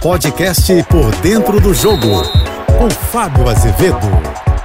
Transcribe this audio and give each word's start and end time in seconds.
Podcast 0.00 0.82
Por 0.84 1.14
Dentro 1.16 1.60
do 1.60 1.74
Jogo, 1.74 2.22
com 2.78 2.88
Fábio 2.88 3.46
Azevedo. 3.46 3.98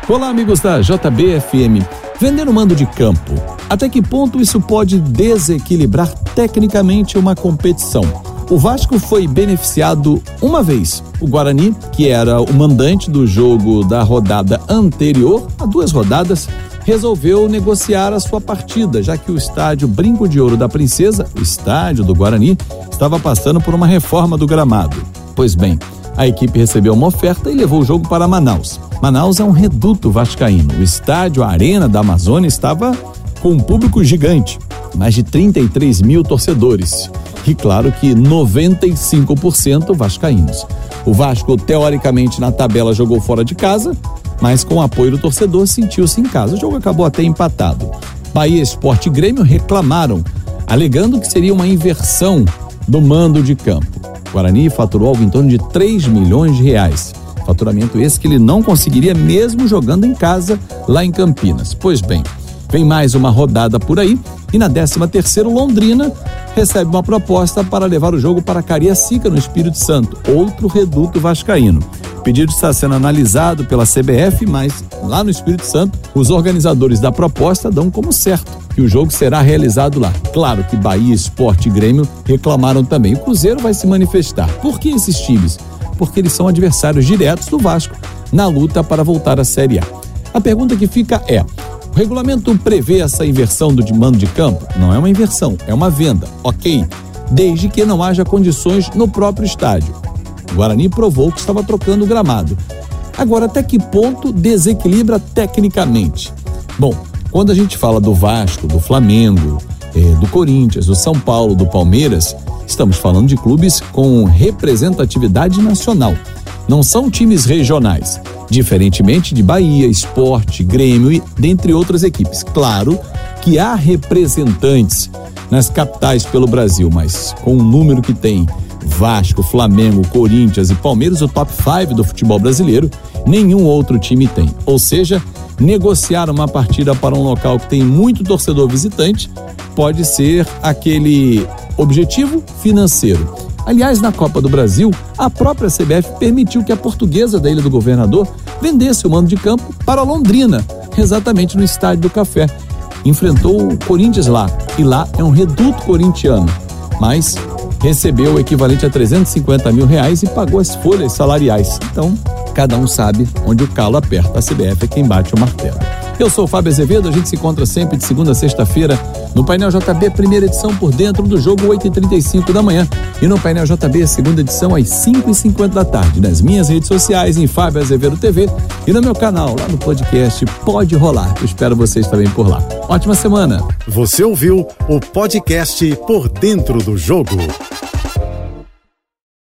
Olá, 0.07 0.29
amigos 0.29 0.61
da 0.61 0.79
JBFM. 0.79 1.85
Vender 2.17 2.47
o 2.47 2.53
mando 2.53 2.73
de 2.73 2.85
campo. 2.85 3.33
Até 3.69 3.89
que 3.89 4.01
ponto 4.01 4.39
isso 4.39 4.61
pode 4.61 4.97
desequilibrar 4.97 6.07
tecnicamente 6.33 7.17
uma 7.17 7.35
competição? 7.35 8.03
O 8.49 8.57
Vasco 8.57 8.97
foi 8.97 9.27
beneficiado 9.27 10.23
uma 10.41 10.63
vez. 10.63 11.03
O 11.19 11.27
Guarani, 11.27 11.75
que 11.91 12.07
era 12.07 12.39
o 12.39 12.53
mandante 12.53 13.11
do 13.11 13.27
jogo 13.27 13.83
da 13.83 14.03
rodada 14.03 14.61
anterior, 14.69 15.49
a 15.59 15.65
duas 15.65 15.91
rodadas, 15.91 16.47
resolveu 16.85 17.49
negociar 17.49 18.13
a 18.13 18.21
sua 18.21 18.39
partida, 18.39 19.03
já 19.03 19.17
que 19.17 19.33
o 19.33 19.37
estádio 19.37 19.85
Brinco 19.85 20.29
de 20.29 20.39
Ouro 20.39 20.55
da 20.55 20.69
Princesa, 20.69 21.27
o 21.37 21.41
estádio 21.41 22.05
do 22.05 22.15
Guarani, 22.15 22.57
estava 22.89 23.19
passando 23.19 23.59
por 23.59 23.75
uma 23.75 23.85
reforma 23.85 24.37
do 24.37 24.47
gramado. 24.47 25.24
Pois 25.35 25.53
bem, 25.53 25.77
a 26.15 26.25
equipe 26.25 26.57
recebeu 26.57 26.93
uma 26.93 27.07
oferta 27.07 27.51
e 27.51 27.55
levou 27.55 27.81
o 27.81 27.85
jogo 27.85 28.07
para 28.07 28.27
Manaus. 28.27 28.79
Manaus 29.01 29.39
é 29.39 29.43
um 29.43 29.51
reduto 29.51 30.09
vascaíno. 30.09 30.73
O 30.79 30.81
estádio 30.81 31.43
a 31.43 31.49
Arena 31.49 31.89
da 31.89 31.99
Amazônia 31.99 32.47
estava 32.47 32.97
com 33.41 33.51
um 33.51 33.59
público 33.59 34.03
gigante, 34.03 34.57
mais 34.95 35.13
de 35.13 35.23
33 35.23 36.01
mil 36.01 36.23
torcedores. 36.23 37.11
E 37.45 37.53
claro 37.53 37.91
que 37.91 38.15
95% 38.15 39.95
vascaínos. 39.95 40.65
O 41.05 41.13
Vasco, 41.13 41.55
teoricamente, 41.57 42.41
na 42.41 42.51
tabela 42.51 42.93
jogou 42.93 43.21
fora 43.21 43.45
de 43.45 43.53
casa, 43.53 43.95
mas 44.41 44.63
com 44.63 44.75
o 44.75 44.81
apoio 44.81 45.11
do 45.11 45.17
torcedor 45.19 45.67
sentiu-se 45.67 46.19
em 46.19 46.23
casa. 46.23 46.55
O 46.55 46.59
jogo 46.59 46.77
acabou 46.77 47.05
até 47.05 47.21
empatado. 47.21 47.91
Bahia 48.33 48.63
Esporte 48.63 49.09
e 49.09 49.11
Grêmio 49.11 49.43
reclamaram, 49.43 50.23
alegando 50.65 51.19
que 51.19 51.27
seria 51.27 51.53
uma 51.53 51.67
inversão 51.67 52.45
do 52.87 53.01
mando 53.01 53.43
de 53.43 53.53
campo. 53.53 54.14
Guarani 54.35 54.69
faturou 54.69 55.07
algo 55.07 55.23
em 55.23 55.29
torno 55.29 55.47
de 55.47 55.57
3 55.57 56.07
milhões 56.07 56.57
de 56.57 56.63
reais. 56.63 57.13
Faturamento 57.45 57.97
esse 58.01 58.19
que 58.19 58.27
ele 58.27 58.37
não 58.37 58.61
conseguiria 58.61 59.13
mesmo 59.13 59.65
jogando 59.65 60.03
em 60.03 60.13
casa 60.13 60.59
lá 60.89 61.05
em 61.05 61.11
Campinas. 61.11 61.73
Pois 61.73 62.01
bem, 62.01 62.21
vem 62.69 62.83
mais 62.83 63.15
uma 63.15 63.29
rodada 63.29 63.79
por 63.79 63.97
aí 63.97 64.19
e 64.53 64.57
na 64.57 64.69
13 64.69 65.07
terceira 65.07 65.49
Londrina 65.49 66.11
recebe 66.55 66.89
uma 66.89 67.03
proposta 67.03 67.63
para 67.63 67.85
levar 67.85 68.13
o 68.13 68.19
jogo 68.19 68.41
para 68.41 68.63
Cariacica 68.63 69.29
no 69.29 69.37
Espírito 69.37 69.77
Santo, 69.77 70.17
outro 70.31 70.67
reduto 70.67 71.19
vascaíno. 71.19 71.79
O 72.17 72.21
pedido 72.21 72.51
está 72.51 72.73
sendo 72.73 72.95
analisado 72.95 73.65
pela 73.65 73.85
CBF, 73.85 74.45
mas 74.47 74.83
lá 75.03 75.23
no 75.23 75.29
Espírito 75.29 75.65
Santo, 75.65 75.99
os 76.15 76.29
organizadores 76.29 76.99
da 76.99 77.11
proposta 77.11 77.69
dão 77.69 77.91
como 77.91 78.11
certo 78.11 78.51
que 78.73 78.81
o 78.81 78.87
jogo 78.87 79.11
será 79.11 79.41
realizado 79.41 79.99
lá. 79.99 80.11
Claro 80.33 80.63
que 80.63 80.75
Bahia, 80.75 81.13
Esporte 81.13 81.69
e 81.69 81.71
Grêmio 81.71 82.07
reclamaram 82.25 82.83
também. 82.83 83.13
O 83.13 83.19
Cruzeiro 83.19 83.61
vai 83.61 83.73
se 83.73 83.87
manifestar. 83.87 84.49
Por 84.61 84.79
que 84.79 84.89
esses 84.89 85.19
times? 85.19 85.57
Porque 85.97 86.19
eles 86.19 86.33
são 86.33 86.47
adversários 86.47 87.05
diretos 87.05 87.47
do 87.47 87.57
Vasco 87.57 87.95
na 88.31 88.47
luta 88.47 88.83
para 88.83 89.03
voltar 89.03 89.39
à 89.39 89.45
Série 89.45 89.79
A. 89.79 89.83
A 90.33 90.41
pergunta 90.41 90.75
que 90.75 90.87
fica 90.87 91.23
é: 91.27 91.45
o 91.95 91.97
regulamento 91.97 92.53
prevê 92.57 92.99
essa 92.99 93.25
inversão 93.25 93.73
do 93.73 93.95
mando 93.95 94.17
de 94.17 94.27
campo? 94.27 94.67
Não 94.77 94.93
é 94.93 94.99
uma 94.99 95.09
inversão, 95.09 95.57
é 95.65 95.73
uma 95.73 95.89
venda, 95.89 96.27
ok? 96.43 96.85
Desde 97.31 97.69
que 97.69 97.85
não 97.85 98.03
haja 98.03 98.25
condições 98.25 98.89
no 98.93 99.07
próprio 99.07 99.45
estádio. 99.45 99.95
O 100.51 100.55
Guarani 100.55 100.89
provou 100.89 101.31
que 101.31 101.39
estava 101.39 101.63
trocando 101.63 102.03
o 102.03 102.07
gramado. 102.07 102.57
Agora, 103.17 103.45
até 103.45 103.63
que 103.63 103.79
ponto 103.79 104.33
desequilibra 104.33 105.19
tecnicamente? 105.19 106.33
Bom, 106.77 106.93
quando 107.31 107.53
a 107.53 107.55
gente 107.55 107.77
fala 107.77 108.01
do 108.01 108.13
Vasco, 108.13 108.67
do 108.67 108.81
Flamengo, 108.81 109.57
eh, 109.95 110.15
do 110.19 110.27
Corinthians, 110.27 110.87
do 110.87 110.95
São 110.95 111.17
Paulo, 111.17 111.55
do 111.55 111.65
Palmeiras, 111.65 112.35
estamos 112.67 112.97
falando 112.97 113.29
de 113.29 113.37
clubes 113.37 113.79
com 113.79 114.25
representatividade 114.25 115.61
nacional. 115.61 116.13
Não 116.67 116.83
são 116.83 117.09
times 117.09 117.45
regionais 117.45 118.19
diferentemente 118.49 119.33
de 119.33 119.41
Bahia, 119.41 119.87
Esporte, 119.87 120.63
Grêmio 120.63 121.11
e 121.11 121.21
dentre 121.37 121.73
outras 121.73 122.03
equipes. 122.03 122.43
Claro 122.43 122.99
que 123.41 123.59
há 123.59 123.75
representantes 123.75 125.09
nas 125.49 125.69
capitais 125.69 126.25
pelo 126.25 126.47
Brasil, 126.47 126.89
mas 126.91 127.33
com 127.43 127.55
o 127.55 127.63
número 127.63 128.01
que 128.01 128.13
tem 128.13 128.45
Vasco, 128.85 129.43
Flamengo, 129.43 130.07
Corinthians 130.09 130.69
e 130.69 130.75
Palmeiras, 130.75 131.21
o 131.21 131.27
top 131.27 131.51
5 131.51 131.93
do 131.93 132.03
futebol 132.03 132.39
brasileiro, 132.39 132.89
nenhum 133.25 133.63
outro 133.63 133.99
time 133.99 134.27
tem. 134.27 134.49
Ou 134.65 134.77
seja, 134.77 135.21
negociar 135.59 136.29
uma 136.29 136.47
partida 136.47 136.95
para 136.95 137.15
um 137.15 137.23
local 137.23 137.59
que 137.59 137.69
tem 137.69 137.83
muito 137.83 138.23
torcedor 138.23 138.67
visitante 138.67 139.29
pode 139.75 140.05
ser 140.05 140.47
aquele 140.61 141.45
objetivo 141.77 142.43
financeiro 142.61 143.44
Aliás, 143.65 143.99
na 143.99 144.11
Copa 144.11 144.39
do 144.39 144.47
Brasil, 144.47 144.91
a 145.17 145.29
própria 145.29 145.69
CBF 145.69 146.19
permitiu 146.19 146.63
que 146.63 146.71
a 146.71 146.77
portuguesa 146.77 147.39
da 147.39 147.49
Ilha 147.49 147.63
do 147.63 147.69
Governador 147.69 148.27
vendesse 148.61 149.07
o 149.07 149.09
mando 149.09 149.27
de 149.27 149.35
campo 149.35 149.73
para 149.83 150.03
Londrina, 150.03 150.63
exatamente 150.95 151.57
no 151.57 151.63
Estádio 151.63 152.03
do 152.03 152.09
Café. 152.09 152.47
Enfrentou 153.03 153.69
o 153.69 153.77
Corinthians 153.85 154.27
lá, 154.27 154.47
e 154.77 154.83
lá 154.83 155.07
é 155.17 155.23
um 155.23 155.31
reduto 155.31 155.81
corintiano, 155.83 156.47
mas 156.99 157.35
recebeu 157.81 158.35
o 158.35 158.39
equivalente 158.39 158.85
a 158.85 158.89
350 158.89 159.71
mil 159.71 159.85
reais 159.85 160.21
e 160.21 160.27
pagou 160.27 160.59
as 160.59 160.75
folhas 160.75 161.13
salariais. 161.13 161.79
Então, 161.91 162.15
cada 162.53 162.77
um 162.77 162.87
sabe 162.87 163.27
onde 163.45 163.63
o 163.63 163.67
calo 163.67 163.97
aperta. 163.97 164.39
A 164.39 164.41
CBF 164.41 164.85
é 164.85 164.87
quem 164.87 165.05
bate 165.05 165.33
o 165.33 165.39
martelo. 165.39 165.77
Eu 166.17 166.29
sou 166.29 166.45
o 166.45 166.47
Fábio 166.47 166.71
Azevedo, 166.71 167.09
a 167.09 167.11
gente 167.11 167.27
se 167.27 167.35
encontra 167.35 167.65
sempre 167.65 167.97
de 167.97 168.05
segunda 168.05 168.31
a 168.31 168.35
sexta-feira 168.35 168.97
no 169.35 169.43
painel 169.43 169.69
JB, 169.69 170.11
primeira 170.11 170.45
edição 170.45 170.73
por 170.77 170.93
dentro 170.93 171.23
do 171.23 171.37
jogo 171.37 171.67
8h35 171.67 172.53
da 172.53 172.63
manhã. 172.63 172.87
E 173.21 173.27
no 173.27 173.37
painel 173.37 173.65
JB, 173.65 174.07
segunda 174.07 174.39
edição 174.39 174.73
às 174.73 174.85
5h50 174.85 175.67
da 175.67 175.83
tarde. 175.83 176.21
Nas 176.21 176.39
minhas 176.39 176.69
redes 176.69 176.87
sociais, 176.87 177.37
em 177.37 177.45
Fábio 177.45 177.81
Azevedo 177.81 178.15
TV 178.15 178.49
e 178.87 178.93
no 178.93 179.01
meu 179.01 179.13
canal, 179.13 179.53
lá 179.59 179.67
no 179.67 179.77
podcast 179.77 180.45
Pode 180.63 180.95
Rolar. 180.95 181.35
Eu 181.39 181.45
espero 181.45 181.75
vocês 181.75 182.07
também 182.07 182.29
por 182.29 182.47
lá. 182.47 182.63
Ótima 182.87 183.13
semana. 183.13 183.61
Você 183.85 184.23
ouviu 184.23 184.65
o 184.87 184.99
podcast 185.01 185.85
Por 186.07 186.29
Dentro 186.29 186.77
do 186.77 186.97
Jogo. 186.97 187.35